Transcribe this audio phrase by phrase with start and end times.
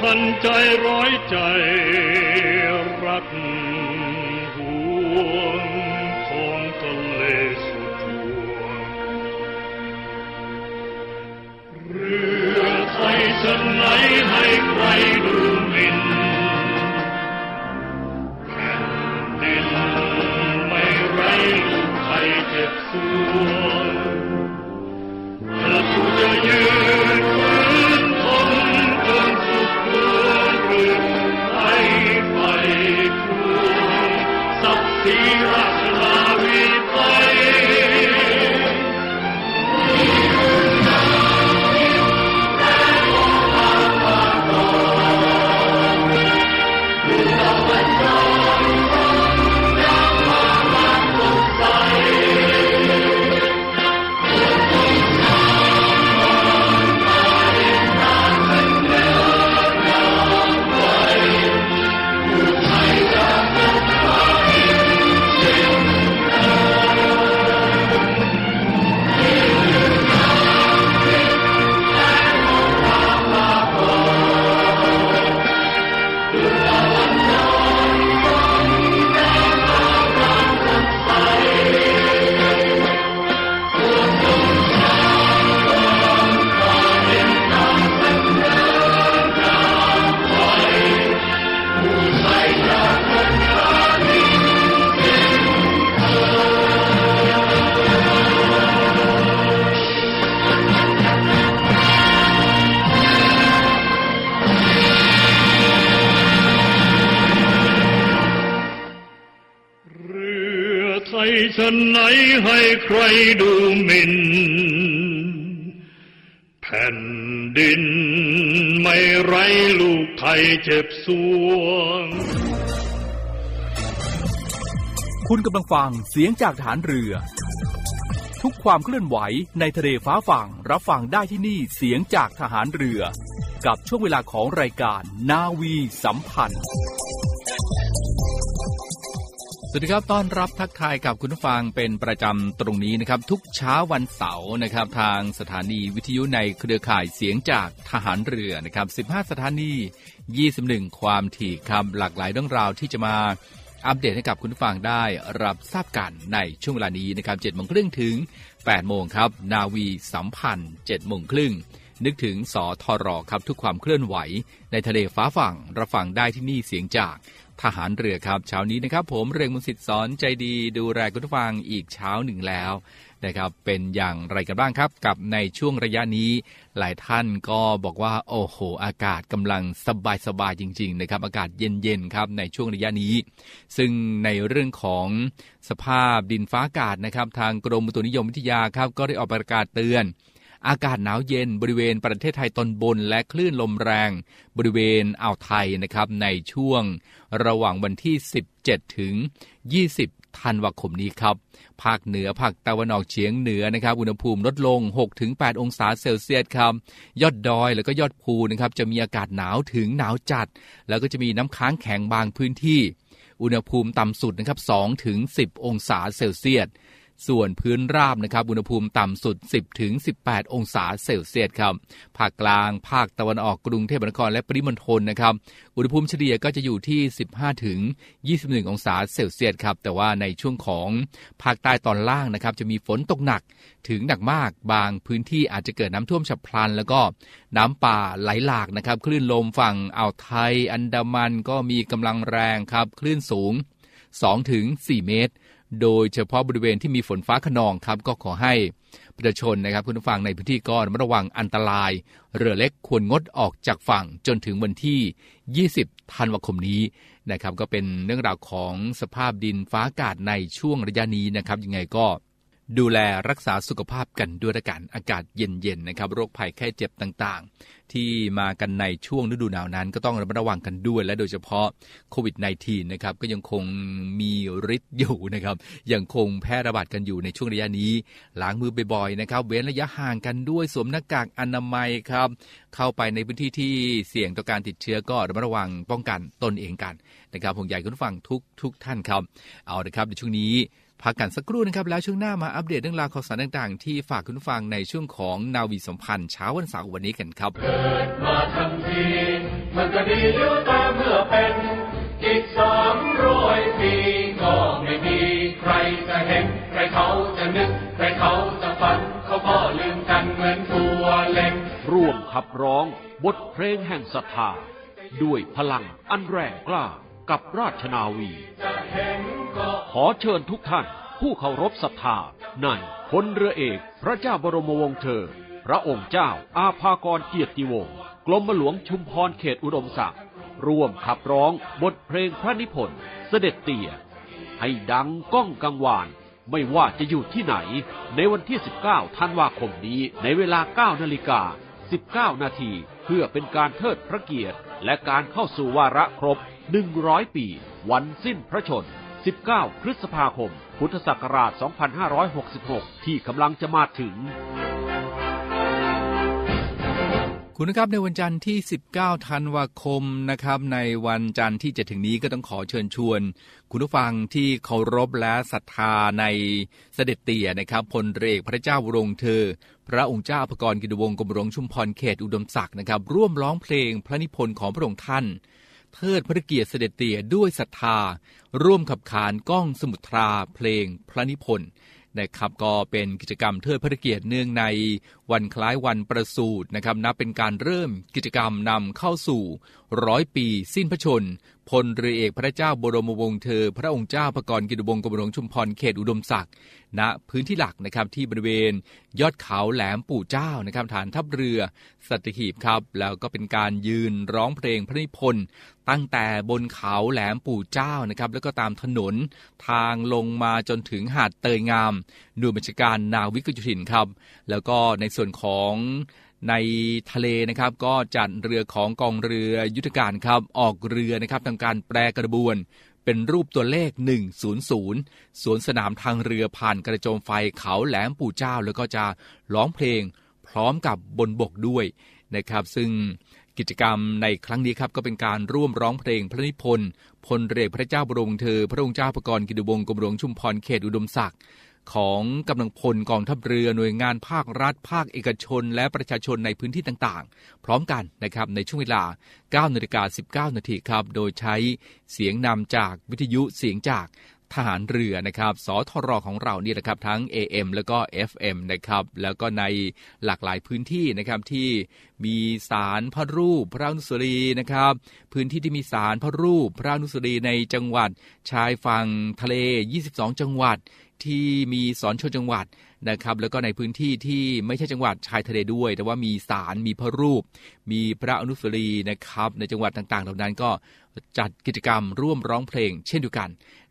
[0.00, 0.48] พันใจ
[0.86, 1.36] ร้อยใจ
[3.04, 3.26] รัก
[4.54, 4.72] ห่
[5.12, 5.64] วง
[6.28, 7.22] ของทะเล
[7.64, 8.06] สุดห
[8.58, 8.82] วง
[11.88, 12.20] เรื
[12.60, 13.84] อไทยจะไหน
[14.30, 14.84] ให้ใคร
[15.24, 15.38] ดู
[15.72, 15.98] มิน
[18.46, 18.82] แผ่น
[19.40, 19.66] ดิน
[20.68, 21.20] ไม่ไร
[21.70, 22.92] ลูกไทยเจ็บส
[23.62, 23.79] วง
[112.84, 112.98] ใคร
[113.40, 113.52] ดู
[113.84, 114.14] หมิ่น
[116.62, 116.98] แผ่น
[117.58, 117.82] ดิน
[118.80, 119.34] ไม่ไร
[119.80, 121.06] ลูกไทยเจ็บส
[121.44, 121.48] ว
[122.02, 122.06] ง
[125.28, 127.12] คุณกำลังฟังเสียงจากฐานเรือ
[128.42, 129.16] ทุกความเคลื่อนไหว
[129.60, 133.00] ในทะเลฟ้าฝั่งรับฟังได้ที่นี่เสียงจากทหารเรือ
[133.66, 136.62] กับช่วงเวลาของรายการนาวีสัมพันธ์
[139.72, 149.72] สวัสดีครับ ต้อนรับทักทายกับคุณผู้ฟังเป็นประจำตรงนี้นะครับ ทุกเช้าวันเสาร์นะครับ ทางสถานีวิทยุในเครือข่ายเสียงจากทหารเรือนะครับ 15 สถานี
[150.36, 153.16] 21 ความถี่คำหลากหลายเรื่องราวที่จะมา
[153.86, 155.02] อัปเดตให้กับคุณผู้ฟังได้
[155.42, 158.14] รับทราบกันในช่วงเวลานี้นะครับ7โมงครึ่งถึง
[158.52, 161.52] 8 โมงครับ นาวีสัมพันธ์7โมงครึ่ง
[162.04, 164.16] นึกถึงสอทอรอครับทุกความเคลื่อนไหว
[164.72, 167.16] ในทะเลฟ้าฝั่งรับฟังได้ที่นี่เสียงจาก
[167.62, 172.72] ทหารเรือครับเช้านี้นะครับ ผมเรงมุสิตสอนใจดีดูแลคุณผู้ฟังอีกเช้าหนึ่งแล้ว
[173.24, 176.30] นะครับเป็นอย่างไรกันบ้างครับ กับในช่วงระยะนี้
[176.78, 183.14] หลายท่านก็บอกว่า โอ้โห อากาศกำลังสบายสบายจริง ๆ นะครับ อากาศเย็นๆครับในช่วงระยะนี้
[183.76, 183.90] ซึ่ง
[184.24, 185.06] ในเรื่องของ
[185.68, 190.04] สภาพดินฟ้าอากาศนะครับ ทางกรมอุตุนิยมวิทยาครับก็ได้ออกประกาศเตือน
[190.68, 194.10] อากาศหนาวเย็นบริเวณประเทศไทยตอนบนและคลื่นลมแรง
[194.56, 196.82] บริเวณอ่าวไทยนะครับในช่วง
[197.44, 198.16] ระหว่างวันที่
[198.56, 199.14] 17 ถึง
[199.78, 201.36] 20ธันวาคมนี้ครับ
[201.82, 204.80] ภาคเหนือภาคตะวันออกเฉียงเหนือนะครับ อุณหภูมิลดลง
[205.20, 206.72] 6-8 องศาเซลเซียสครับ
[207.22, 210.48] ยอดดอยแล้วก็ยอดภูนะครับ จะมีอากาศหนาวถึงหนาวจัด
[210.88, 212.80] แล้วก็จะมีน้ำค้างแข็งบางพื้นที่
[213.42, 214.58] อุณหภูมิต่ำสุดนะครับ
[215.12, 216.68] 2-10 องศาเซลเซียส
[217.28, 219.92] ส่วนพื้นราบนะครับอุณหภูมิต่ำสุด 10ถึง
[220.24, 221.74] 18 องศาเซลเซียสครับ
[222.18, 225.34] ภาคกลาง ภาคตะวันออกกรุงเทพมหานครและปริมณฑลนะครับ
[225.76, 227.00] อุณหภูมิเฉลี่ยก็จะอยู่ที่
[227.32, 227.78] 15ถึง
[228.24, 230.88] 21 องศาเซลเซียสครับแต่ว่าในช่วงของ
[231.42, 233.42] ภาคใต้ตอนล่างนะครับจะมีฝนตกหนัก
[233.88, 237.00] ถึงหนักมากบางพื้นที่อาจจะเกิดน้ำท่วมฉับพลัน แล้วก็
[237.56, 243.54] น้ำป่าไหลหลากนะครับคลื่นลมฝั่งอ่าวไทย อันดามันก็มีกำลังแรงครับคลื่นสูง
[244.30, 245.34] 2-4เมตร
[245.80, 248.54] โดยเฉพาะบริเวณที่มีฝนฟ้าขนองครับก็ขอให้
[249.16, 251.92] ประชาชนนะครับคุณผู้ฟังในพื้นที่ก็ระมัดระวังอันตราย
[252.36, 256.82] เรือเล็กควรงดออกจากฝั่งจนถึงวันที่ 20 ธันวาคมนี้
[257.30, 262.06] นะครับก็เป็นเรื่องราวของสภาพดินฟ้าอากาศในช่วงระยะนี้นะครับยังไงก็
[262.78, 268.08] ดูแลรักษาสุขภาพกันด้วยละกันอากาศเย็นๆนะครับโรคภัยแค่เจ็บต่างๆ ที่
[268.38, 271.66] มากันในช่วงฤดูหนาวนั้น ก็ต้องระมัดระวังกันด้วยและโดยเฉพาะ
[272.10, 272.34] โควิด
[272.64, 273.62] -19 นะครับก็ยังคง
[274.20, 274.32] มี
[274.76, 275.56] ฤทธิ์อยู่นะครับ
[275.92, 277.92] ยังคงแพร่ระบาดกันอยู่ในช่วงระยะนี้
[278.40, 282.28] ล้างมือบ่อยๆนะครับเว้นระยะห่างกันด้วยสวมหน้ากากอนามัยครับ
[282.74, 283.72] เข้าไปในพื้นที่ที่
[284.08, 286.94] เสี่ยงต่อการติดเชื้อก็ระมัดระวังป้องกันตนเองกัน
[287.34, 289.22] นะครับผมใหญ่คุณฟังทุกทุกท่านครับ
[289.66, 290.54] เอาละครับในช่วงนี้
[291.02, 299.04] พักกันสักครู่นะครับ แล้วช่วงหน้ามาอัปเดตเรื่องราวข่าวสารต่างๆ ที่ฝากคุณฟังในช่วงของนาวีสัมพันธ์เช้าวันเสาร์วันนี้กันครับเกิดมาทั้งที
[299.76, 301.54] มันก็ดีอยู่แต่เมื่อเป็น
[302.24, 303.92] อีกสามร้อยปี
[304.42, 305.18] ก็ไม่มี
[305.60, 305.72] ใคร
[306.08, 308.32] จะเห็นใครเขาจะนึกใครเขา
[308.62, 311.52] จะฝันเขาก็ลืมกันเหมือนตัวเล็ก
[311.92, 312.86] ร่วมขับร้อง
[313.24, 314.50] บทเพลงแห่งศรัทธา
[315.22, 316.86] ด้วยพลังอันแรงกล้า
[317.30, 318.30] กับราชนาวี
[318.62, 319.22] จะเห็น
[319.56, 320.86] ก็ขอเชิญทุกท่าน
[321.20, 322.18] ผู้เคารพศรัทธา
[322.62, 322.68] ใน
[323.10, 325.24] พลเรือเอกพระเจ้าบรมวงศ์เธอ
[325.66, 327.94] พระองค์เจ้าอาภากรเกียรติวงศ์
[328.26, 330.20] กรมหลวงชุมพรเขตอุดมศักดิ์
[330.66, 332.98] ร่วมขับร้องบทเพลงพระนิพนธ์
[333.28, 333.88] เสด็จเตี่ย
[334.60, 336.08] ให้ดังก้องกังวาน
[336.50, 337.56] ไม่ว่าจะอยู่ที่ไหน
[338.16, 340.60] ในวันที่ 19 ธันวาคมนี้ในเวลา
[340.96, 341.40] 9 นาฬิกา
[341.90, 342.72] 19 นาที
[343.04, 346.38] เพื่อเป็นการเทิดพระเกียรติ และการเข้าสู่วาระครบ
[346.78, 347.46] 100 ปี
[347.90, 348.84] วันสิ้นพระชน
[349.32, 351.52] 19 พฤษภาคม พุทธศักราช
[352.28, 354.14] 2566 ที่กำลังจะมาถึง
[357.56, 358.58] คุณนะครับในวันจันทร์ที่
[358.92, 363.20] 19 ธันวาคมนะครับ ในวันจันทร์ที่จะถึงนี้ก็ต้องขอเชิญชวน
[363.70, 366.24] คุณผู้ฟังที่เคารพและศรัทธาใน
[366.94, 369.42] เสด็จเตี่ยนะครับพลเรกพระเจ้าวรงเธอ
[369.88, 375.24] พระองค์เจ้าพรกรกิตวงกรมหลวงชุมพรเขตอุดมศักดิ์นะครับ ร่วมร้องเพลงพระนิพนธ์ของพระองค์ท่าน
[375.94, 377.98] เทิดพระเกียรติเสด็จเตี่ยด้วยศรัทธา
[378.62, 381.70] ร่วมขับขานก้องสมุทราเพลงพระนิพนธ์
[382.18, 384.64] นะครับก็เป็นกิจกรรมเทิดพระเกียรติเนื่องใน
[385.30, 389.42] วันคล้ายวันประสูตินะครับนับเป็นการเริ่มกิจกรรมนำเข้าสู่
[390.06, 391.24] ร้อยปีสิ้นพระชน
[391.70, 396.52] พลเรือเอกพระเจ้าบรมวงศ์เธอ พระองค์เจ้าพระกรกิติวงศ์กรมหลวงชุมพรเขตอุดมศักดิ์
[396.98, 398.72] ณพื้นที่หลักนะครับที่บริเวณ
[399.20, 401.60] ยอดเขาแหลมปู่เจ้านะครับฐานทัพเรือ
[402.08, 405.44] สัตหีบครับแล้วก็เป็นการยืนร้องเพลงพระนิพนธ์
[405.88, 409.14] ตั้งแต่บนเขาแหลมปู่เจ้านะครับแล้วก็ตามถนน
[409.68, 411.92] ทางลงมาจนถึงหาดเตยงาม
[412.38, 414.06] หน่วยบัญชาการนาวิกโยธินครับ
[414.50, 415.74] แล้วก็ในส่วนของ
[416.48, 416.54] ใน
[417.12, 422.56] ทะเลนะครับก็จัดเรือของกองเรือยุทธการครับออกเรือนะครับทำการแปรกระบวน
[423.04, 424.40] เป็นรูปตัวเลข 100
[425.42, 429.04] สวนสนามทางเรือผ่านกระโจมไฟเขาแหลมปู่เจ้า แล้วก็จะ
[429.54, 430.02] ร้องเพลง
[430.48, 431.84] พร้อมกับบนบกด้วย
[432.36, 432.90] นะครับ ซึ่ง
[433.58, 436.88] กิจกรรมในครั้งนี้ครับก็เป็นการร่วมร้องเพลงพระนิพนธ์
[437.26, 441.38] พลเรือพระเจ้าบรมเธอ พระองค์เจ้าประกรณ์กิติวงศ์กรมหลวงชุมพรเขตอุดมศักดิ์
[441.94, 449.04] ของกำลังพลกองทัพเรือหน่วยงานภาครัฐ ภาคเอกชน และประชาชนในพื้นที่ต่างๆ พร้อมกันนะครับในช่วงเวลา
[449.38, 451.56] 9นาฬิกา19นาทีครับ โดยใช้
[452.12, 454.06] เสียงนำจากวิทยุเสียงจาก
[454.54, 457.98] ทหารเรือนะครับสทรของเรานี่แหละครับทั้ง AM แล้วก็
[458.30, 459.64] FM นะครับแล้วก็ใน
[460.24, 461.68] หลากหลายพื้นที่นะครับที่
[462.24, 462.36] มี
[462.70, 464.92] สารพระรูปพระนุสรีนะครับ
[465.32, 468.10] พื้นที่ที่มีสารพระรูปพระนุสรีในจังหวัด
[468.50, 469.06] ชายฝั่ง
[469.40, 469.54] ทะเล
[469.96, 470.78] 22 จังหวัด
[471.24, 472.66] ที่มีสอนชนจังหวัด
[473.08, 477.42] นะครับแล้วก็ในพื้นที่ที่ไม่ใช่จังหวัดชายทะเลด้วย แต่ว่ามีสารมีพระรูป
[477.92, 480.70] มีพระอนุสรีนะครับในจังหวัดต่างๆ เหล่านั้นก็
[481.38, 483.48] จัดกิจกรรมร่วมร้องเพลงเช่นเดียวกัน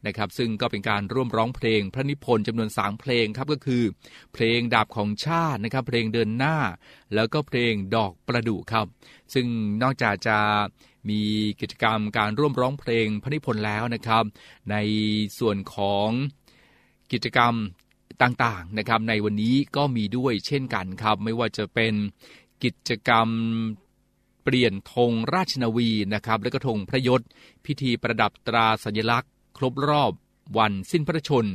[0.08, 3.84] นะครับซึ่งก็เป็นการร่วมร้องเพลงพระนิพนธ์จำนวน 3 เพลงครับก็คือ
[4.34, 6.58] เพลงดาบของชาตินะครับเพลงเดินหน้า
[7.15, 8.86] แล้วก็เพลงดอกประดู่ครับ
[9.34, 9.46] ซึ่ง
[9.84, 10.38] นอกจากจะ
[11.10, 11.22] มี
[11.62, 14.24] กิจกรรมการร่วมร้องเพลงพระนิพนธ์แล้วนะครับ
[14.72, 14.75] ใน
[15.39, 16.10] ส่วนของ
[17.12, 17.53] กิจกรรม
[18.22, 21.94] ต่างๆนะครับในวันนี้ก็มีด้วยเช่นกันครับ ไม่ว่าจะเป็น
[22.63, 23.27] กิจกรรม
[24.44, 27.22] เปลี่ยนธงราชนาวีนะครับและก็ธงพระยศ
[27.65, 30.13] พิธีประดับตราสัญลักษณ์ ครบรอบ
[30.57, 31.45] วันสิ้นพระชน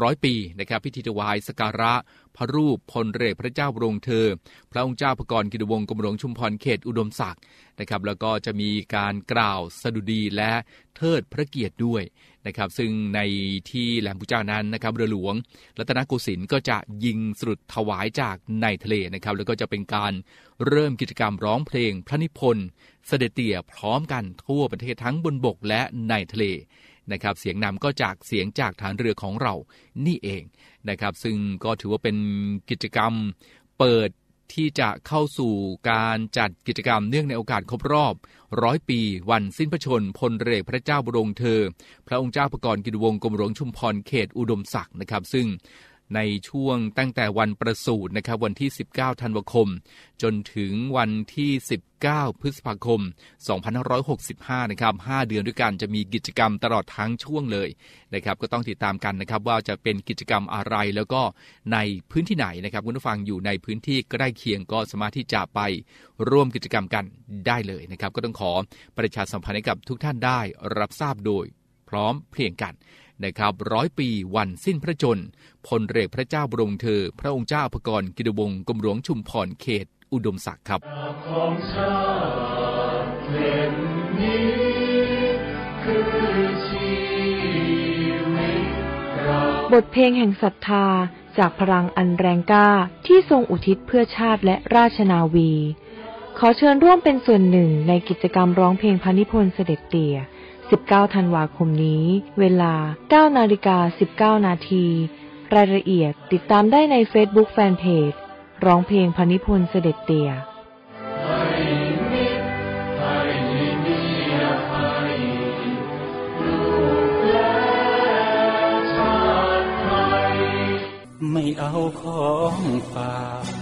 [0.00, 1.94] ร้อยปีนะครับพิธีถวายสการะ
[2.36, 4.26] พระรูปพลเรือพระเจ้าบรมเธอ
[4.72, 7.42] พระองค์เจ้าพระกรกิติวงศ์กรมหลวงชุมพรเขตอุดมศักดิ์
[7.80, 10.52] นะครับ แล้วก็จะมีการกล่าวสดุดีและ
[10.96, 12.02] เทิดพระเกียรติด้วย
[12.46, 13.20] นะครับ ซึ่งใน
[13.70, 15.34] ที่แหลมพุเจ้านั้นนะครับเรือหลวง
[15.78, 20.12] รัตนโกสินทร์ก็จะยิงสรุดถวายจากในทะเลนะครับ แล้วก็จะเป็นการ
[20.66, 22.66] เริ่มกิจกรรมร้องเพลงพระนิพนธ์
[23.06, 26.46] เสด็จเตี่ยพร้อมกันทั่วประเทศทั้งบนบกและในทะเล
[27.12, 29.54] นะครับเสียงนำก็จากเสียงจากฐานเรือของเรา
[30.06, 30.42] นี่เอง
[30.88, 32.16] นะครับซึ่งก็ถือว่าเป็น
[32.70, 33.12] กิจกรรม
[33.78, 34.10] เปิด
[34.54, 35.54] ที่จะเข้าสู่
[35.90, 38.14] การจัดกิจกรรมเนื่องในโอกาสครบรอบ
[38.62, 41.60] ร้อยปีวันสิ้นพระชนพลเรือพระเจ้าบรมเธอ
[42.06, 45.46] พระองค์เจ้าประกรณ์กิจวงกรมหลวงชุมพรเขตอุดมศักดิ์นะครับ ซึ่ง
[46.14, 49.68] ในช่วงตั้งแต่วันประสูตินะครับวันที่ 19 ธันวาคม
[50.22, 51.50] จนถึงวันที่
[51.96, 53.00] 19 พฤษภาคม
[53.86, 57.68] 2565 นะครับ 5 เดือนด้วยกันจะมีกิจกรรมตลอดทั้งช่วงเลย
[58.14, 61.22] นะครับ ก็ต้องติดตามกันนะครับว่าจะเป็นกิจกรรมอะไรแล้วก็
[61.72, 61.78] ใน
[62.10, 65.60] พื้นที่ไหนนะครับคุณผู้ฟังอยู่ในพื้นที่ใกล้เคียงก็สามารถที่จะไป
[66.30, 67.04] ร่วมกิจกรรมกัน
[67.46, 68.52] ได้เลยนะครับ ก็ต้องขอ
[68.98, 70.40] ประชาสัมพันธ์ให้กับทุกท่านได้
[70.78, 71.46] รับทราบโดย
[71.88, 72.74] พร้อมเพรียงกัน
[73.24, 75.18] นะครับร้อยปีวันสิ้นพระชน
[75.66, 80.80] พลเรือพระเจ้าบรมเธอ พระองค์เจ้าพกรกิตวงศ์กรมหลวงชุมพรเขต อุดมศักดิ์ครับ
[81.26, 82.00] ของชา
[83.02, 83.72] ติแผ่น
[84.20, 84.52] นี้
[85.82, 87.32] คือชีวิ
[88.12, 90.86] ตบทเพลงแห่งศรัทธา
[91.38, 92.68] จากพลังอันแรงกล้า
[93.06, 95.52] ที่ทรงอุทิศเพื่อชาติและราชนาวี
[96.38, 100.16] ขอเชิญร่วมเป็นส่วนหนึ่งในกิจกรรมร้องเพลงพระนิพนธ์เสด็จเตี่ย
[100.72, 102.04] 19 ธันวาคมนี้
[102.40, 102.74] เวลา
[103.28, 103.78] 9 นาฬิกา
[104.38, 104.86] 19 นาที
[105.54, 108.16] รายละเอียดติดตามได้ใน Facebook Fanpage
[108.64, 110.30] ร้องเพลงพนิพนธ์เสด็จเตี่ย
[111.24, 111.44] ให้
[112.12, 112.44] มิตร
[112.98, 113.16] ให้
[113.84, 114.00] มี
[114.42, 115.14] อภัย
[116.44, 116.58] ลู
[117.04, 117.52] กและ
[118.94, 119.16] ชา
[119.60, 119.88] ติไท
[120.34, 120.36] ย
[121.30, 122.56] ไม่เอาของ
[122.92, 123.61] ฝาก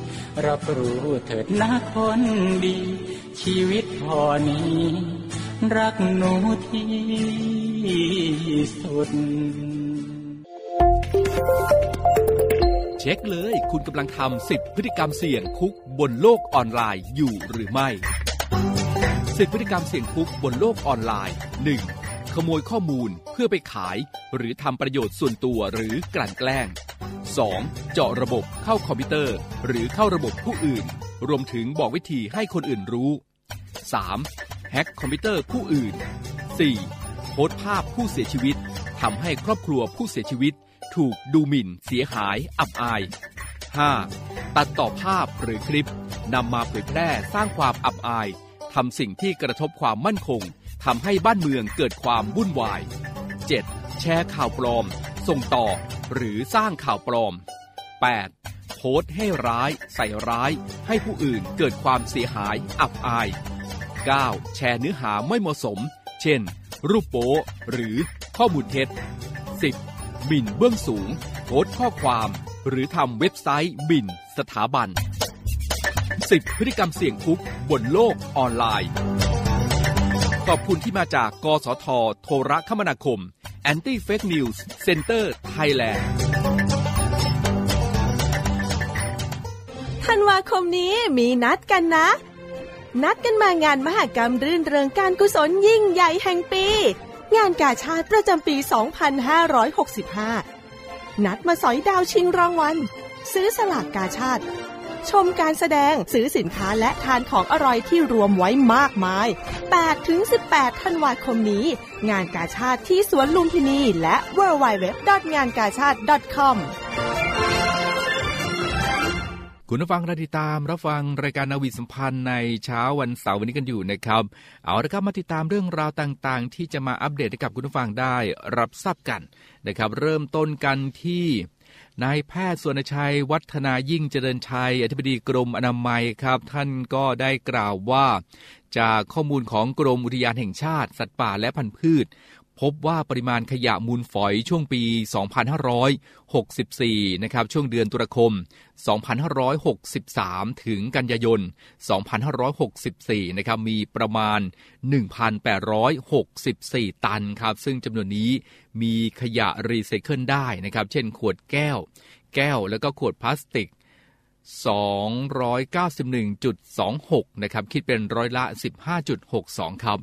[0.45, 2.21] รับรู้เถิดนะคน
[2.65, 2.77] ดี
[3.41, 4.77] ชีวิตพอนี้
[5.77, 6.33] รักหนู
[6.67, 6.89] ที่
[8.81, 9.09] สุด
[12.99, 17.89] เช็คเลย คุณกำลังทำ10พฤติกรรมเสี่ยงคุกบนโลกออนไลน์อยู่หรือไม่
[18.71, 21.35] 10พฤติกรรมเสี่ยงคุกบนโลกออนไลน์
[21.75, 22.00] 1.
[22.35, 23.97] ขโมยข้อมูลเพื่อไปขาย
[24.35, 26.67] หรือทำประโยชน์ส่วนตัวหรือกลั่นแกล้ง
[27.29, 27.93] 2.
[27.93, 29.35] เจาะระบบเข้าคอมพิวเตอร์
[29.65, 30.85] หรือเข้าระบบผู้อื่น
[31.27, 33.11] รวมถึงบอกวิธีให้คนอื่นรู้
[33.91, 34.71] 3.
[34.71, 35.93] แฮ็กคอมพิวเตอร์ผู้อื่น
[36.63, 37.31] 4.
[37.31, 38.55] โพสต์ภาพผู้เสียชีวิต
[39.01, 40.53] ทำให้ครอบครัวผู้เสียชีวิต
[40.95, 43.01] ถูกดูหมิ่น เสียหาย อับอาย
[43.79, 44.55] 5.
[44.55, 45.89] ตัดต่อภาพหรือคลิป
[46.33, 48.27] นำมาเผยแพร่สร้างความอับอาย
[48.73, 50.43] ทำสิ่งที่กระทบความมั่นคง
[50.83, 52.81] ทำให้บ้านเมืองเกิดความวุ่นวาย
[53.39, 53.99] 7.
[54.01, 54.85] แชร์ข่าวปลอม
[55.27, 55.67] ส่งต่อ
[56.13, 57.33] หรือสร้างข่าวปลอม
[58.05, 58.75] 8.
[58.75, 60.51] โพสต์ให้ร้าย ใส่ร้าย
[60.87, 63.27] ให้ผู้อื่นเกิดความเสียหายอับอาย
[63.91, 64.55] 9.
[64.55, 65.79] แชร์เนื้อหาไม่เหมาะสม
[66.21, 66.41] เช่น
[66.89, 67.29] รูปโป๊
[67.71, 67.95] หรือ
[68.37, 68.87] ข้อมูลเท็จ
[69.57, 70.25] 10.
[70.25, 71.07] หมิ่นเบื้องสูง
[71.45, 72.29] โพสต์ข้อความ
[72.67, 74.05] หรือทำเว็บไซต์บิน
[74.37, 74.89] สถาบัน
[75.87, 78.91] 10 พฤติกรรมเสี่ยงคุกบนโลกออนไลน์
[80.47, 81.85] ขอบคุณที่มาจาก กสท
[82.23, 83.19] โทรคมนาคม
[83.71, 86.01] Anti Fake News Center Thailand
[90.05, 92.07] ธันวาคมนี้มีนัดกันนะ
[93.03, 96.65] นัดกันมางานมหกรรมรื่นเริงการกุศลยิ่งใหญ่แห่งปี
[97.35, 98.55] งานกาชาติประจำปี
[100.29, 102.77] 2565 นัดมาสอยดาวชิงรางวัล
[103.33, 104.43] ซื้อสลากกาชาติ
[105.09, 109.27] ชมการแสดงซื้อสินค้าและทานของอร่อยที่รวมไว้มากมาย
[110.05, 111.65] 8-18 ธันวาคมนี้
[112.09, 114.85] งานกาชาติที่สวนลุมพินีและ w w w
[115.33, 115.97] งานกาชาติ
[116.35, 116.57] .com
[119.69, 122.33] คุณผู้ฟังรติดตามรับฟังรายการนาวีสัมพันธ์ใน
[122.65, 124.23] เช้าวันเสาร์วันนี้กันอยู่นะครับ
[124.65, 128.15] เอาละครับมาติดตามเรื่องราวต่างๆ ที่จะมาอัปเดตให้กับคุณผู้ฟังได้
[128.57, 129.21] รับทราบกัน
[129.67, 131.25] นะครับ เริ่มต้นกันที่
[132.03, 138.07] นายแพทย์สวนชัยวัฒนายิ่งเจริญชัย อธิบดีกรมอนามัยครับ ท่านก็ได้กล่าวว่า
[138.77, 142.05] จากข้อมูลของกรมอุทยานแห่งชาติ สัตว์ป่าและพันธุ์พืช
[142.61, 144.83] พบว่าปริมาณขยะมูลฝอยช่วงปี
[146.03, 148.31] 2564 นะครับ ช่วงเดือนตุลาคม
[149.67, 151.39] 2563 ถึงกันยายน
[152.59, 154.39] 2564 นะครับ มีประมาณ
[156.11, 158.29] 1,864 ตันครับ ซึ่งจำนวนนี้
[158.81, 161.77] มีขยะรีไซเคิลได้นะครับ เช่นขวดแก้ว
[162.35, 163.69] แก้วแล้วก็ขวดพลาสติก
[166.11, 168.43] 291.26 นะครับ คิดเป็นร้อยละ
[169.13, 169.99] 15.62 ครับ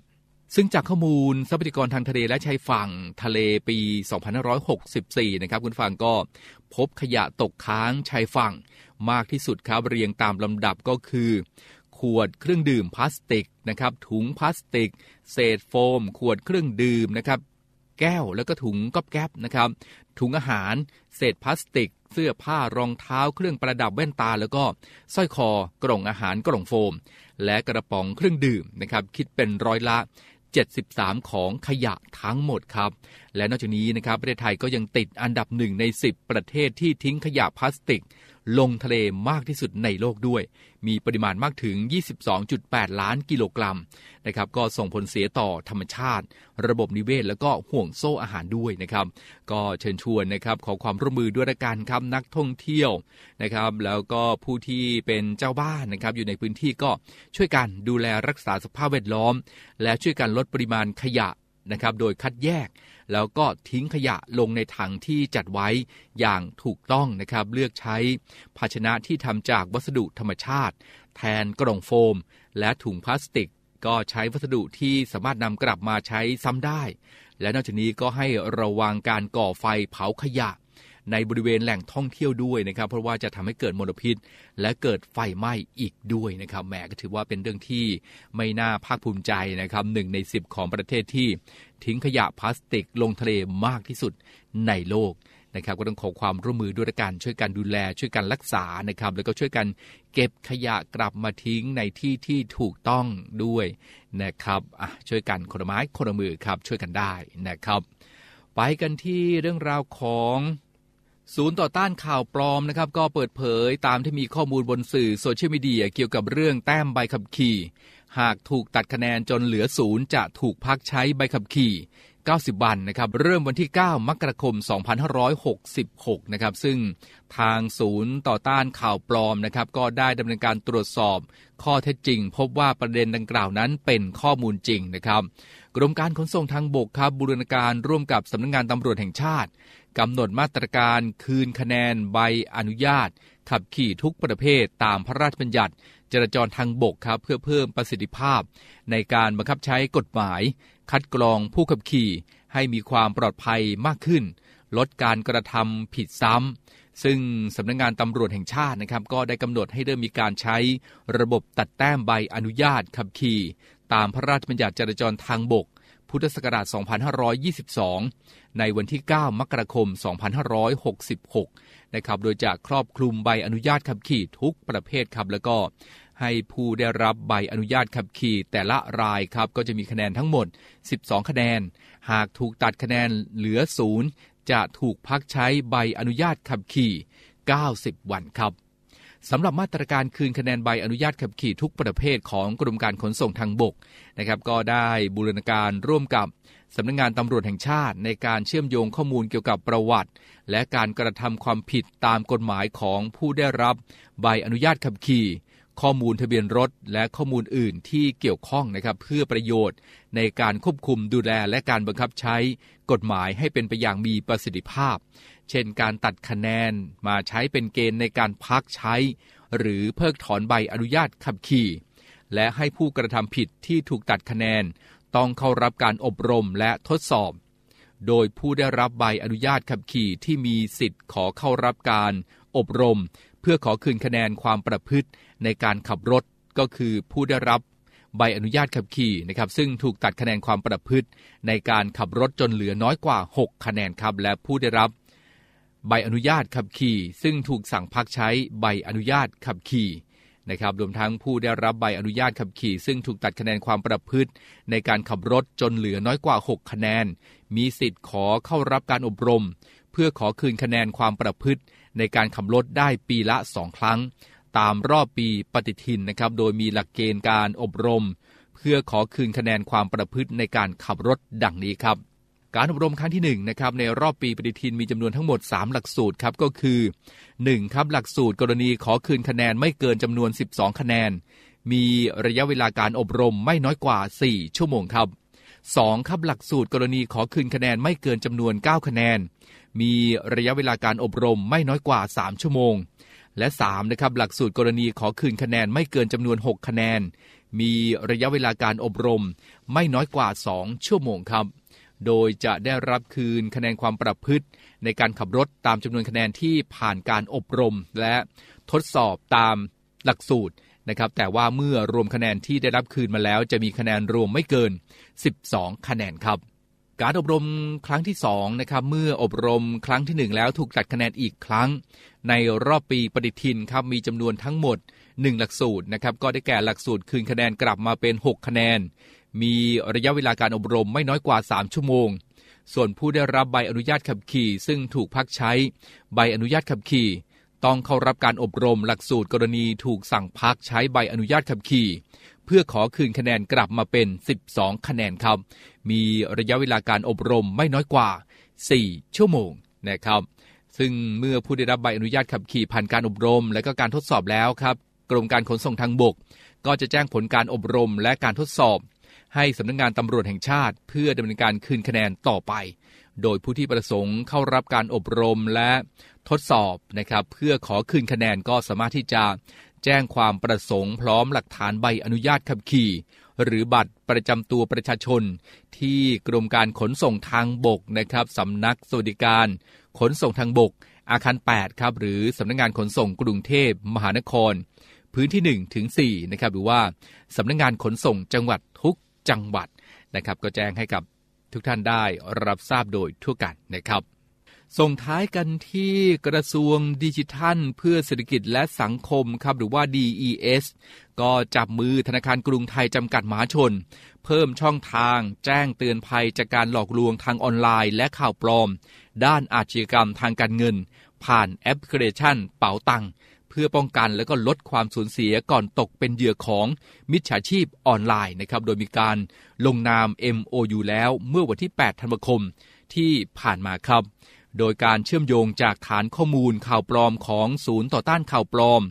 [0.54, 2.88] ซึ่งจากข้อมูลทรัพยากรทางทะเลและชายฝั่ง
[3.22, 3.38] ทะเล
[3.68, 3.78] ปี
[4.60, 6.14] 2564 นะครับคุณฟังก็
[6.74, 8.54] พบขยะตกค้างชายฝั่ง
[9.10, 11.32] มากที่สุดครับเรียงตามลำดับก็คือ
[11.98, 14.90] ขวดเครื่องดื่มพลาสติกนะครับถุงพลาสติก
[15.32, 17.38] เศษโฟม ขวดเครื่องดื่มนะครับ
[18.00, 19.68] แก้วแล้วก็ถุงก๊อบแก๊บนะครับ
[20.18, 20.74] ถุงอาหาร
[21.16, 24.64] เศษพลาสติก เสื้อผ้ารองเท้าเครื่องประดับแว่นตา แล้วก็
[25.14, 25.50] สร้อยคอ
[25.84, 26.92] กล่องอาหารกล่องโฟม
[27.44, 29.98] และกระป๋องเครื่องดื่มนะครับคิดเป็นร้อยละ
[30.56, 32.90] 73 ของขยะทั้งหมดครับ
[33.36, 38.02] และนอกจากนี้นะครับประเทศไทยก็ยังติดอันดับหนึ่งใน 10 ประเทศที่ทิ้งขยะพลาสติก
[38.58, 38.96] ลงทะเล
[39.28, 40.42] มากที่สุดในโลกด้วย
[40.86, 41.76] มีปริมาณมากถึง
[42.38, 43.78] 22.8 ล้านกิโลกรัม
[44.26, 46.24] นะครับ ก็ส่งผลเสียต่อธรรมชาติ
[46.66, 49.06] ระบบนิเวศ แล้วก็ห่วงโซ่อาหารด้วยนะครับ
[49.50, 52.90] ก็เชิญชวนนะครับขอความร่วมมือด้วยละกันครับนักท่องเที่ยว
[53.42, 56.90] นะครับ แล้วก็ผู้ที่เป็นเจ้าบ้านนะครับ อยู่ในพื้นที่ก็
[57.36, 59.34] ช่วยกันดูแลรักษาสภาพแวดล้อม
[59.82, 61.28] และช่วยกันลดปริมาณขยะ
[61.72, 62.68] นะครับ โดยคัดแยก
[63.12, 65.68] แล้วก็ทิ้งขยะลงในถังที่จัดไว้
[66.20, 67.96] อย่างถูกต้องนะครับ เลือกใช้
[68.56, 70.74] ภาชนะที่ทำจากวัสดุธรรมชาติ
[71.16, 72.16] แทนกล่องโฟม
[72.58, 73.48] และถุงพลาสติก
[73.86, 76.82] ก็ใช้วัสดุที่สามารถนำกลับมาใช้ซ้ำได้
[77.40, 78.26] และนอกจากนี้ก็ให้
[78.60, 80.50] ระวังการก่อไฟเผาขยะ
[81.12, 84.16] ในบริเวณแหล่งท่องเที่ยวด้วยนะครับ เพราะว่าจะทำให้เกิดมลพิษ
[84.60, 87.84] และเกิดไฟไหม้อีกด้วยนะครับแหมก็ถือว่าเป็นเรื่องที่
[88.36, 91.28] ไม่น่าภาคภูมิใจนะครับหนึ่งในสิบของประเทศที่
[91.84, 93.32] ทิ้งขยะพลาสติกลงทะเล
[93.66, 94.12] มากที่สุด
[94.66, 95.14] ในโลก
[95.56, 99.66] นะครับก็ต้องขอความร่วมมือด้วยกันช่วยกันดูแล ช่วยกันรักษานะครับ แล้วก็ช่วยกัน
[100.14, 103.06] เก็บขยะกลับมาทิ้งในที่ที่ถูกต้อง
[103.44, 103.66] ด้วย
[104.22, 104.60] นะครับ
[105.08, 107.12] ช่วยกันคนละไม้คนละมือครับช่วยกันได้
[107.48, 107.80] นะครับ
[108.54, 110.38] ไปกันที่เรื่องราวของ
[111.34, 117.56] ศูนย์ต่อต้านข่าวปลอมนะครับก็เปิดเผยตามที่มีข้อมูลบนสื่อโซเชียลมีเดียเกี่ยวกับเรื่องแต้มใบขับขี่
[118.18, 121.74] หากถูกตัดคะแนนจนเหลือศูนย์จะถูกพักใช้ใบขับขี่
[122.18, 124.54] 90 วันนะครับเริ่มวันที่ 9 มกราคม
[125.44, 126.78] 2566 นะครับซึ่ง
[127.38, 131.18] ทางศูนย์ต่อต้านข่าวปลอมนะครับก็ได้ดำเนินการตรวจสอบ
[131.62, 135.22] ข้อเท็จจริง พบว่าประเด็นดังกล่าวนั้นเป็นข้อมูลจริงนะครับ
[135.76, 139.50] กรมการขนส่งทางบกครับบูรณาการร่วมกับสำนักงงานตำรวจแห่งชาติ
[139.98, 142.18] กำหนดมาตรการคืนคะแนนใบ
[142.56, 143.08] อนุญาต
[143.50, 145.74] ขับขี่ทุกประเภทตามพระราชบัญญัติ
[146.12, 148.40] จราจรทางบกครับเพื่อเพิ่มประสิทธิภาพ
[148.90, 150.42] ในการบังคับใช้กฎหมาย
[150.90, 152.10] คัดกรองผู้ขับขี่
[152.52, 154.24] ให้มีความปลอดภัยมากขึ้น
[154.76, 157.18] ลดการกระทำผิดซ้ำซึ่ง
[157.56, 160.56] สำนักงงานตำรวจแห่งชาตินะครับ ก็ได้กำหนดให้เริ่มมีการใช้
[161.18, 163.40] ระบบตัดแต้มใบอนุญาตขับขี่
[163.92, 165.66] ตามพระราชบัญญัติจราจรทางบก
[166.10, 166.66] พุทธศักราช
[167.96, 169.88] 2522 ในวันที่ 9 มกราคม
[171.10, 175.56] 2566 นะครับ โดยจะครอบคลุมใบอนุญาตขับขี่ทุกประเภทครับ แล้วก็
[176.20, 180.46] ให้ผู้ได้รับใบอนุญาตขับขี่แต่ละรายครับ ก็จะมีคะแนนทั้งหมด
[180.88, 181.60] 12 คะแนน
[182.10, 184.08] หากถูกตัดคะแนนเหลือศูนย์
[184.50, 186.92] จะถูกพักใช้ใบอนุญาตขับขี่
[187.52, 188.52] 90 วันครับ
[189.30, 193.74] สำหรับมาตรการคืนคะแนนใบอนุญาตขับขี่ทุกประเภทของกรมการขนส่งทางบก
[194.18, 196.26] นะครับก็ได้บูรณาการร่วมกับ
[196.76, 200.10] สำนักงงานตำรวจแห่งชาติ ในการเชื่อมโยงข้อมูลเกี่ยวกับประวัติ
[200.50, 203.74] และการกระทำความผิดตามกฎหมายของผู้ได้รับ
[204.20, 205.26] ใบอนุญาตขับขี่
[205.80, 209.78] ข้อมูลทะเบียนรถและข้อมูลอื่นที่เกี่ยวข้องนะครับเพื่อประโยชน์
[210.16, 212.36] ในการควบคุมดูแลและการบังคับใช้
[212.90, 214.96] กฎหมายให้เป็นไปอย่างมีประสิทธิภาพ
[215.50, 216.72] เช่นการตัดคะแนน
[217.06, 218.94] มาใช้เป็นเกณฑ์ในการพักใช้
[219.56, 221.68] หรือเพิกถอนใบอนุญาตขับขี่
[222.34, 224.64] และให้ผู้กระทำผิดที่ถูกตัดคะแนน
[225.16, 227.32] ต้องเข้ารับการอบรมและทดสอบ
[228.06, 232.12] โดยผู้ได้รับใบอนุญาตขับขี่ที่มีสิทธิ์ขอเข้ารับการ
[232.56, 232.98] อบรม
[233.40, 235.08] เพื่อขอคืนคะแนนความประพฤติ
[235.44, 236.24] ในการขับรถ
[236.58, 237.60] ก็คือผู้ได้รับ
[238.16, 241.08] ใบอนุญาตขับขี่นะครับซึ่งถูกตัดคะแนนความประพฤติ
[241.46, 244.90] ในการขับรถจนเหลือน้อยกว่า 6 คะแนนครับและผู้ได้รับ
[245.88, 248.28] ใบอนุญาตขับขี่ ซึ่งถูกสั่งพักใช้
[248.60, 249.90] ใบอนุญาตขับขี่
[250.50, 254.30] นะครับรวมทั้งผู้ได้รับใบอนุญาตขับขี่ ซึ่งถูกตัดคะแนนความประพฤติ
[254.70, 257.06] ในการขับรถจนเหลือน้อยกว่า 6 คะแนน
[257.56, 259.44] มีสิทธิ์ขอเข้ารับการอบรม
[259.92, 261.62] เพื่อขอคืนคะแนนความประพฤติ
[261.98, 263.98] ในการขับรถได้ปีละ 2 ครั้ง
[264.58, 268.04] ตามรอบปีปฏิทินนะครับโดยมีหลักเกณฑ์การอบรม
[268.56, 272.07] เพื่อขอคืนคะแนนความประพฤติในการขับรถดังนี้ครับ
[272.56, 276.80] การอบรมครั้งที่1นะครับในรอบปีปฏิทินมีจำนวนทั้งหมด 3 หลักสูตรครับก็คือ
[277.26, 277.74] 1.
[277.74, 281.10] ครับหลักสูตรกรณีขอคืนคะแนนไม่เกินจำนวน 12 คะแนน
[281.72, 281.84] มี
[282.24, 285.08] ระยะเวลาการอบรมไม่น้อยกว่า 4 ชั่วโมงครับ
[285.58, 286.08] 2.
[286.08, 289.18] ครับหลักสูตรกรณีขอคืนคะแนนไม่เกินจำนวน 9 คะแนน
[289.80, 289.92] มี
[290.34, 292.74] ระยะเวลาการอบรมไม่น้อยกว่า 3 ชั่วโมง
[293.38, 297.00] และ3นะครับหลักสูตรกรณีขอคืนคะแนนไม่เกินจำนวน 6 คะแนน
[297.60, 297.72] มี
[298.10, 299.22] ระยะเวลาการอบรม
[299.72, 301.46] ไม่น้อยกว่า 2 ชั่วโมงครับ
[302.06, 304.46] โดยจะได้รับคืนคะแนนความประพฤติ
[304.84, 308.16] ในการขับรถตามจำนวนคะแนนที่ผ่านการอบรม และ
[308.70, 309.56] ทดสอบตาม
[310.04, 310.54] หลักสูตร
[310.88, 314.72] นะครับแต่ว่าเมื่อรวมคะแนนที่ได้รับคืนมาแล้ว จะมีคะแนนรวมไม่เกิน
[315.28, 316.38] 12 คะแนนครับ
[317.02, 317.44] การอบรม
[317.86, 321.68] ครั้งที่2นะครับเมื่ออบรมครั้งที่ 1 แล้วถูกจัดคะแนนอีกครั้ง
[322.28, 322.32] ใน
[322.66, 328.78] รอบปีปฏิทินครับมีจำนวนทั้งหมด 1 หลักสูตรนะครับก็ได้แก่หลักสูตรคืนคะแนนกลับมาเป็น 6 คะแนน
[329.42, 329.54] มี
[329.94, 332.08] ระยะเวลาการอบรมไม่น้อยกว่า 3 ชั่วโมง
[332.74, 335.52] ส่วนผู้ได้รับใบอนุญาตขับขี่ซึ่งถูกพักใช้
[336.14, 337.08] ใบอนุญาตขับขี่
[337.64, 341.88] ต้องเข้ารับการอบรมหลักสูตรกรณีถูกสั่งพักใช้ใบอนุญาตขับขี่
[342.44, 344.08] เพื่อขอคืนคะแนนกลับมาเป็น
[344.48, 345.38] 12 คะแนนครับ
[345.90, 346.02] มี
[346.38, 348.08] ระยะเวลาการอบรมไม่น้อยกว่า
[348.62, 349.50] 4 ชั่วโมง
[349.88, 350.20] นะครับ
[350.78, 354.76] ซึ่งเมื่อผู้ได้รับใบอนุญาตขับขี่ผ่านการอบรม และก็การทดสอบแล้วครับ
[355.10, 356.14] กรมการขนส่งทางบก
[356.66, 358.78] ก็จะแจ้งผลการอบรมและการทดสอบ
[359.34, 362.52] ให้สำนักงงานตำรวจแห่งชาติ เพื่อดำเนินการคืนคะแนนต่อไป
[363.22, 365.72] โดยผู้ที่ประสงค์เข้ารับการอบรมและ
[366.28, 369.24] ทดสอบนะครับ เพื่อขอคืนคะแนนก็สามารถที่จะ
[369.84, 372.90] แจ้งความประสงค์พร้อมหลักฐานใบอนุญาตขับขี่
[373.42, 375.22] หรือบัตรประจำตัวประชาชน
[375.78, 379.46] ที่กรมการขนส่งทางบกนะครับสำนักสวัสดิการ
[379.98, 380.72] ขนส่งทางบก
[381.10, 384.52] อาคาร 8 ครับ หรือสำนักงานขนส่งกรุงเทพมหานคร
[385.14, 386.80] พื้นที่ 1 ถึง 4 นะครับ หรือว่า
[387.36, 388.96] สำนักงานขนส่งจังหวัดทุก
[389.30, 389.68] จังหวัด
[390.14, 391.02] นะครับ ก็แจ้งให้กับ
[391.52, 392.04] ทุกท่านได้
[392.44, 394.02] รับทราบโดยทั่วกันนะครับ
[394.78, 395.94] ส่งท้ายกันที่
[396.26, 400.64] กระทรวงดิจิทัล เพื่อเศรษฐกิจและสังคมครับหรือว่า DES
[401.20, 403.72] ก็จับมือธนาคารกรุงไทยจำกัดมหาชน
[404.24, 408.68] เพิ่มช่องทางแจ้งเตือนภัยจากการหลอกลวงทางออนไลน์และข่าวปลอม
[409.24, 410.76] ด้านอาชญากรรมทางการเงิน
[411.24, 413.04] ผ่านแอปพลิเคชันเป๋าตัง
[413.50, 416.66] เพื่อป้องกันและก็ลดความสูญเสียก่อนตกเป็นเหยื่อของ
[417.12, 419.16] มิจฉาชีพออนไลน์นะครับ โดยมีการ
[419.66, 422.40] ลงนาม MOU แล้วเมื่อวันที่ 8 ธันวาคม
[422.94, 424.02] ที่ผ่านมาครับ
[424.58, 428.82] โดยการเชื่อมโยงจากฐานข้อมูลข่าวปลอมของศูนย์ต่อต้านข่าวปลอม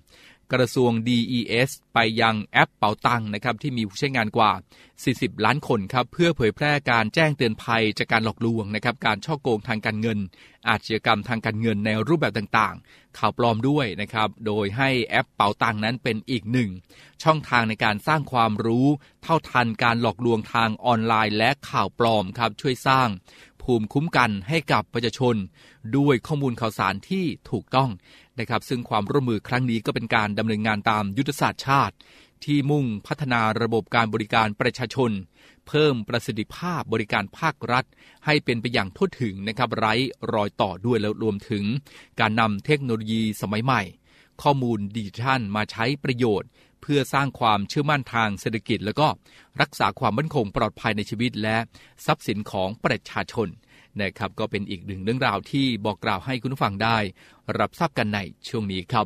[0.53, 4.51] กระทรวง DES ไปยังแอปเป๋าตังนะครับที่มีผู้ใช้งานกว่า
[4.97, 10.19] 40 ล้านคนครับเพื่อเผยแพร่การแจ้งเตือนภัยจากการหลอกลวงนะครับการช่อโกงทางการเงิน
[10.67, 16.69] อาชญากรรมทางการเงินในรูปแบบต่างๆ ข่าวปลอมด้วยนะครับโดยให้แอปเป๋าตังนั้นเป็นอีกหนึ่ง
[17.23, 18.88] ช่องทางในการสร้างความรู้
[19.23, 23.10] เท่าทันการหลอกลวงทางออนไลน์ และข่าวปลอมครับช่วยสร้าง
[23.62, 25.36] ภูมิคุ้มกันให้กับประชาชน
[25.97, 27.89] ด้วยข้อมูลข่าวสารที่ถูกต้อง
[28.39, 31.95] นะครับ ซึ่งความร่วมมือครั้งนี้ก็เป็นการดำเนินงานตามยุทธศาสตร์ชาติ
[32.45, 35.12] ที่มุ่งพัฒนาระบบการบริการประชาชน
[35.67, 37.86] เพิ่มประสิทธิภาพบริการภาครัฐ
[38.26, 39.93] ให้เป็นไปอย่างทั่วถึงนะครับไร้
[40.34, 41.63] รอยต่อด้วยแล้วรวมถึง
[42.19, 43.82] การนำเทคโนโลยีสมัยใหม่
[44.41, 46.50] ข้อมูลดิจิทัลมาใช้ประโยชน์
[46.82, 49.08] เพื่อสร้างความเชื่อมั่นทางเศรษฐกิจ แล้วก็
[49.62, 51.58] รักษาความมั่นคงปลอดภัยในชีวิตและ
[52.06, 53.47] ทรัพย์สินของประชาชน
[54.01, 56.97] นะครับก็เป็นอีกหนึ่งเรื่องราวที่บอกกล่าวให้คุณผู้ฟังได้
[57.60, 59.05] รับทราบกันในช่วงนี้ครับ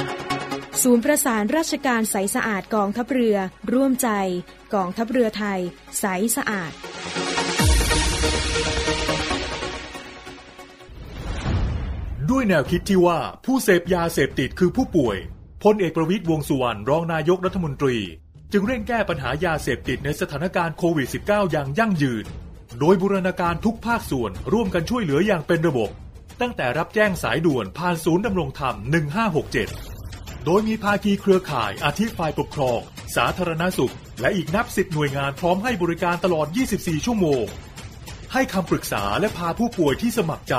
[0.79, 3.37] ศูนย์ประสานราชการใสสะอาดกองทัพเรือ
[3.73, 4.09] ร่วมใจ
[4.73, 5.59] กองทัพเรือไทย
[5.99, 6.05] ใส
[6.35, 6.71] สะอาด
[12.29, 15.17] ด้วยแนวคิดที่ว่าผู้เสพยาเสพติดคือผู้ป่วย
[15.63, 17.97] พลเอกประวิตยวงสุวรรณรองนายกรัฐมนตรี
[18.51, 22.25] จึงเร่งแก้ปัญหายาเสพติดในสถานการณ์โควิด -19 อย่างยั่งยืน
[22.79, 25.89] โดยบูรณาการทุกภาคส่วนร่วมกันช่วยเหลืออย่างเป็นระบบ
[26.41, 29.90] ตั้งแต่รับแจ้งสายด่วนผ่านศูนย์ดำรงธรรม 1567
[30.45, 32.79] โดยมีภาคีเครือข่ายอาทิฝ่ายปกครอง
[33.15, 37.45] สาธารณสุข และอีกนับสิบหน่วยงานพร้อมให้บริการตลอด 24 ชั่วโมง
[38.33, 40.55] ให้คำปรึกษาและพาผู้ป่วยที่สมัครใจ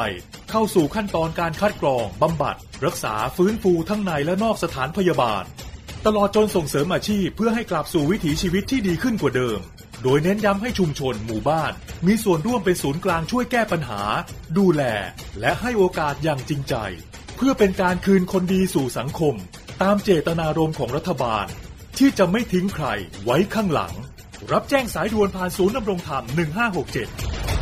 [0.51, 5.45] เข้าสู่ขั้นตอนการคัดกรองบำบัด รักษาฟื้นฟูทั้งในและนอกสถานพยาบาล
[6.07, 9.61] ตลอดจนส่งเสริมอาชีพเพื่อให้กลับสู่วิถีชีวิตที่ดีขึ้นกว่าเดิม
[10.03, 11.73] โดยเน้นย้ำให้ชุมชนหมู่บ้าน
[12.07, 14.03] มีส่วนร่วมเป็นศูนย์กลางช่วยแก้ปัญหา
[14.59, 14.83] ดูแล
[15.41, 16.75] และให้โอกาสอย่างจริงใจ
[17.37, 19.35] เพื่อเป็นการคืนคนดีสู่สังคม
[19.81, 21.47] ตามเจตนารมณ์ของรัฐบาล
[21.99, 22.87] ที่จะไม่ทิ้งใคร
[23.25, 23.95] ไว้ข้างหลัง
[24.53, 27.62] รับแจ้งสายด่วนผ่านศูนย์ดำรงธรรม 1567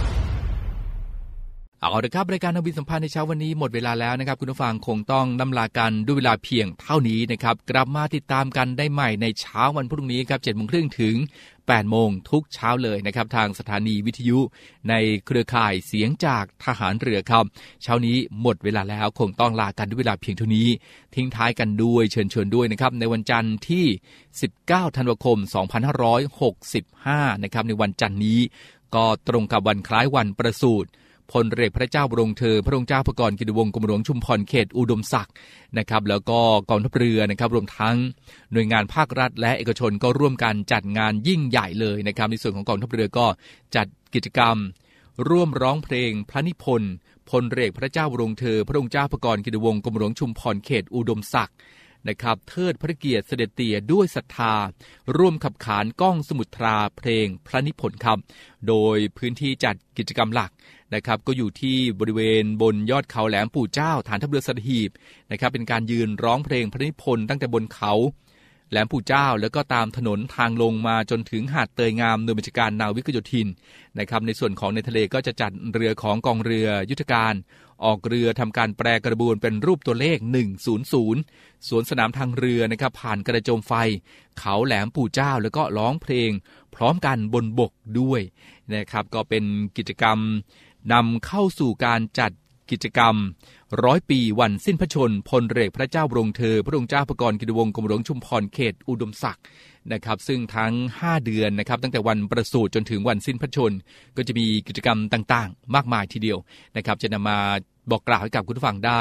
[1.83, 11.17] เอาละครับรายการทวีสัมพันธ์ในเช้าวันนี้หมดเวลาแล้วนะครับ คุณผู้ฟังคงต้องนำลากันด้วยเวลาเพียงเท่านี้นะครับ กลับมาติดตามกันได้ใหม่ในเช้าวันพรุ่งนี้ครับเจ็ดโมงครึ่งถึง
[11.55, 14.39] 8โมงทุกเช้าเลยนะครับ ทางสถานีวิทยุ
[14.89, 14.95] ใน
[15.27, 17.45] เครือข่ายเสียงจากทหารเรือครับ
[17.83, 20.69] เช้านี้หมดเวลาแล้วคงต้องลากันด้วยเวลาเพียงเท่านี้
[21.15, 23.87] ทิ้งท้ายกันด้วยเชิญชวนด้วยนะครับ ในวันจันทร์ที่
[24.41, 25.39] 19 ธันวาคม
[26.61, 28.41] 2565 นะครับในวันจันทร์นี้
[28.95, 30.91] ก็ตรงกับวันคล้ายวันประสูติ
[31.33, 35.35] พลเรือพระเจ้าบรงเธอ พระองค์เจ้าพระกรกิติวงศ์กรมหลวงชุมพรเขตอุดมศักดิ์
[35.79, 36.41] นะครับแล้วก็
[36.71, 37.97] กองทัพเรือนะครับรวมทั้ง
[38.53, 43.27] หน่วยงานภาครัฐ และเอกชนก็ร่วมกันจัดงานยิ่งใหญ่เลยนะครับในส่วนของกองทัพเรือก็
[43.77, 44.57] จัดกิจกรรม
[45.29, 46.93] ร่วมร้องเพลงพระนิพนธ์
[47.31, 51.57] พลเรือพระเจ้าบรงเธอ พระองค์เจ้าพระกรกิติวงศ์กรมหลวงชุมพรเขตอุดมศักดิ์
[52.09, 54.55] นะครับเทิดพระเกียรติเสด็จเตี่ยด้วยศรัทธา
[55.17, 58.19] ร่วมขับขานก้องสมุทราเพลงพระนิพนธ์ครับ
[58.69, 60.51] โดยพื้นที่จัดกิจกรรมหลัก
[60.95, 64.91] นะครับก็อยู่ที่บริเวณบนยอดเขาแหลมปู่เจ้าฐานทัพเรือสัตหีบ
[65.31, 67.93] นะครับเป็นการยืนร้องเพลงพระนิพนธ์ตั้งแต่บนเขา
[68.71, 73.49] แหลมปู่เจ้าแล้วก็ตามถนนทางลงมาจนถึงหาดเตยงามโดยบัญชาการนาวิกโยธิน
[73.99, 77.35] นะครับในส่วนของในทะเลก็จะจัดเรือของกองเรือยุทธการ
[77.85, 80.67] ออกเรือทำการแปลกระบวนเป็นรูปตัวเลข 100
[81.69, 83.73] สวนสนามทางเรือนะครับผ่านกระโจมไฟ
[84.39, 86.31] เขาแหลมปู่เจ้าแล้วก็ร้องเพลง
[86.75, 88.21] พร้อมกันบนบกด้วย
[88.75, 89.45] นะครับก็เป็น
[89.77, 90.19] กิจกรรม
[90.93, 92.31] นำเข้าสู่การจัด
[92.71, 93.15] กิจกรรม
[93.85, 99.45] ร้อยปีวันสิ้นพระชนพลเรือพระเจ้าบรงเธอ พระองค์เจ้าพระกรกิติวงศ์กรมหลวงชุมพรเขตอุดมศักดิ์
[99.93, 103.73] นะครับ ซึ่งทั้ง 5 เดือนนะครับ ตั้งแต่วันประสูติจนถึงวันสิ้นพระชน
[104.17, 106.39] ก็จะมีกิจกรรมต่าง ๆ มากมายทีเดียว
[106.77, 107.39] นะครับ จะนำมา
[107.91, 109.01] บอกกล่าวให้กับคุณผู้ฟังได้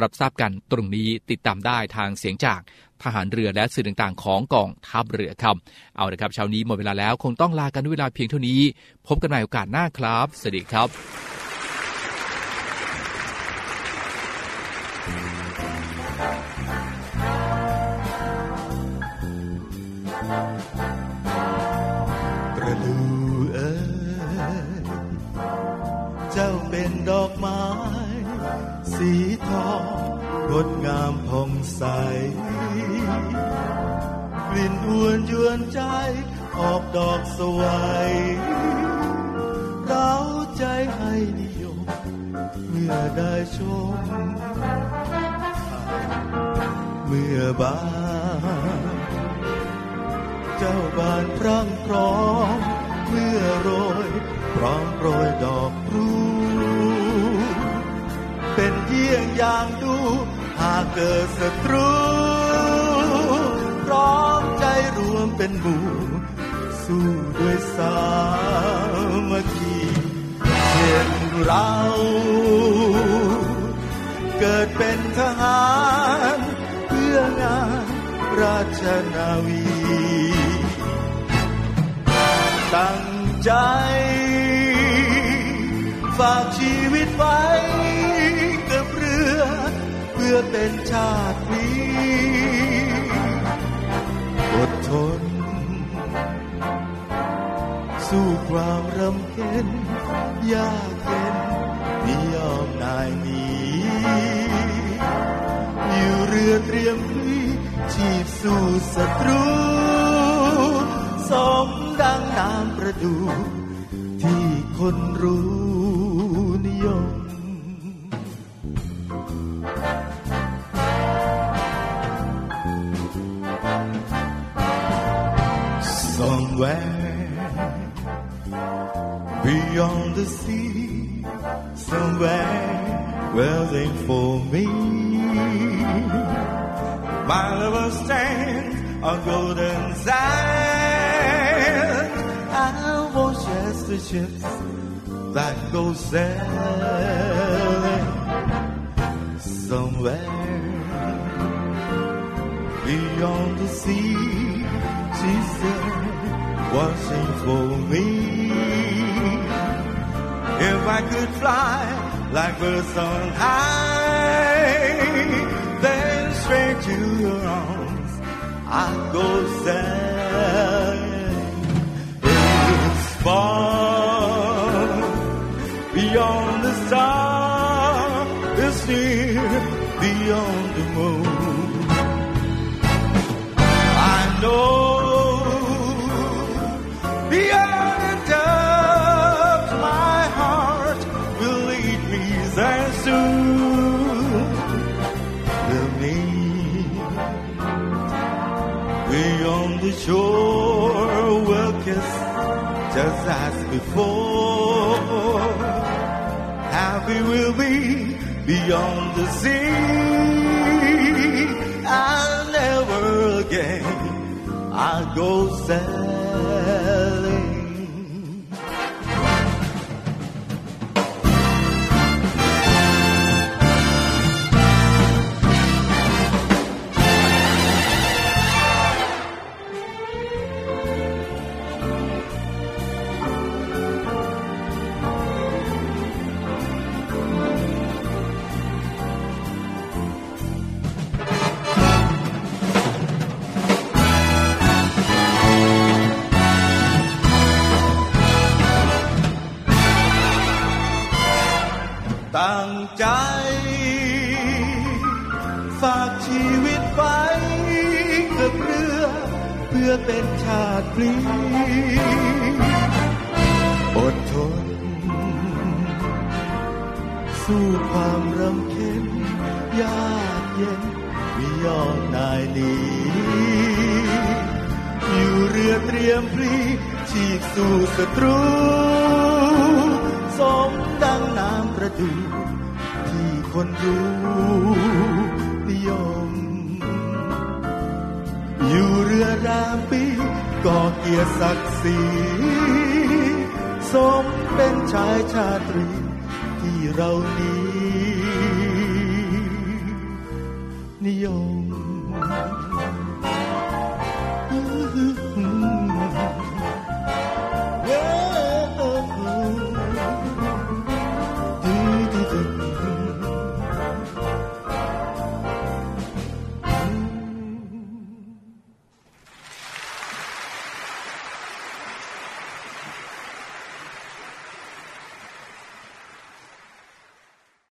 [0.00, 2.60] รับทราบกันตรงนี้ติดตามได้ทางเสียงจาก
[3.02, 5.56] ทหารเรือและสื่อต่างๆ ของกองทัพเรือครับ
[5.96, 8.60] เอาละครับเช้านี้หมดเวลาแล้ว คงต้องลากันด้วยเวลาเพียงเท่านี้
[9.06, 10.88] พบกันใหม่โอกาสหน้าครับ สวัสดีครับ
[22.56, 22.98] ประดู
[23.54, 23.72] เอ๋
[24.82, 24.84] ย
[26.32, 27.62] เจ้าเป็นดอกไม้
[28.94, 29.10] สี
[29.48, 29.82] ทอง
[30.50, 31.82] งดงามผ่องใส
[34.56, 35.80] ลิ่นอวนยวนใจ
[36.58, 37.62] ออกดอกสว
[38.08, 38.10] ย
[39.86, 40.12] เรา
[40.58, 40.64] ใจ
[40.96, 41.84] ให้นิยม
[42.70, 43.58] เมื่อได้ช
[43.92, 43.96] ม
[47.06, 47.78] เมื่อบา
[48.92, 48.96] น
[50.58, 52.16] เจ้าบานพรั่งพร้อ
[52.56, 52.58] ม
[53.08, 53.70] เมื่อโร
[54.06, 54.08] ย
[54.54, 56.10] พร้อมโปรยดอกรู
[58.54, 59.96] เป็นเยี่ยงอย่างดู
[60.60, 62.45] หากเกิดศัตรู
[64.98, 65.86] รวมเป็นหมู่
[66.82, 67.08] สู้
[67.38, 67.98] ด้วยสา
[69.30, 69.78] มัคคี
[70.70, 71.08] เช่น
[71.44, 71.70] เรา
[74.38, 75.66] เกิดเป็นทหา
[76.36, 76.38] ร
[76.88, 77.86] เพื่องาน
[78.40, 78.82] ราช
[79.14, 79.64] นาวี
[82.74, 83.04] ตั้ง
[83.44, 83.52] ใจ
[86.18, 87.42] ฝากชีวิตไว้
[88.70, 89.40] กับเรือ
[90.12, 92.65] เพื่อเป็นชาตินี้
[94.56, 95.20] อดทน
[98.08, 99.66] สู้ความรำเค็ญ
[100.52, 101.36] ยากเย็น
[102.06, 103.44] นิยอมนายหนี
[105.90, 107.40] อยู่เรือเตรียมพลี
[107.92, 108.62] ชีพสู้
[108.94, 109.42] ศัตรู
[111.30, 111.32] ส
[111.66, 111.68] ม
[112.02, 113.16] ดังน้ำประดู
[114.22, 114.44] ที่
[114.78, 115.46] คนรู้
[116.66, 117.25] นิยม
[126.56, 127.28] Somewhere
[129.44, 131.22] beyond the sea,
[131.74, 134.64] somewhere waiting for me.
[137.28, 140.16] My lover stands on golden sand.
[142.50, 144.42] I watch as the ships
[145.34, 146.46] that go sailing
[149.40, 150.32] somewhere
[152.86, 154.16] beyond the sea.
[155.18, 155.85] She said,
[156.74, 158.06] watching for me.
[160.58, 161.82] If I could fly
[162.32, 164.86] like birds on high,
[165.82, 168.12] then straight to your arms
[168.68, 169.28] I'd go
[169.64, 171.06] sailing.
[172.22, 174.66] It's far
[175.94, 178.26] beyond the star,
[178.64, 179.50] it's near
[180.00, 181.36] beyond the moon.
[183.58, 184.75] I know
[200.14, 202.08] will kiss
[202.94, 204.96] just as before.
[206.70, 208.16] Happy will be
[208.46, 209.70] beyond the sea.
[211.86, 214.06] I'll never again
[214.72, 216.95] I'll go sailing.
[267.46, 269.04] สู้ความรำเค็ญ
[269.80, 270.82] ยากเย็น
[271.34, 272.74] ไม่ยอมนายหนี
[275.08, 276.54] อยู่เรือเตรียมพลี
[277.10, 278.40] ฉีกสู่ศัตรู
[280.38, 280.70] สม
[281.02, 282.12] ดังน้ำประดู
[283.08, 284.06] ที่คนรู้
[285.68, 285.90] นิย
[286.28, 286.30] ม
[288.68, 290.02] อยู่เรือรามปี
[290.66, 291.98] ก่อเกียรติศักดิ์ศรี
[293.92, 296.05] สมเป็นชายชาตรี
[296.92, 297.42] 绕你，
[300.98, 302.65] 你永。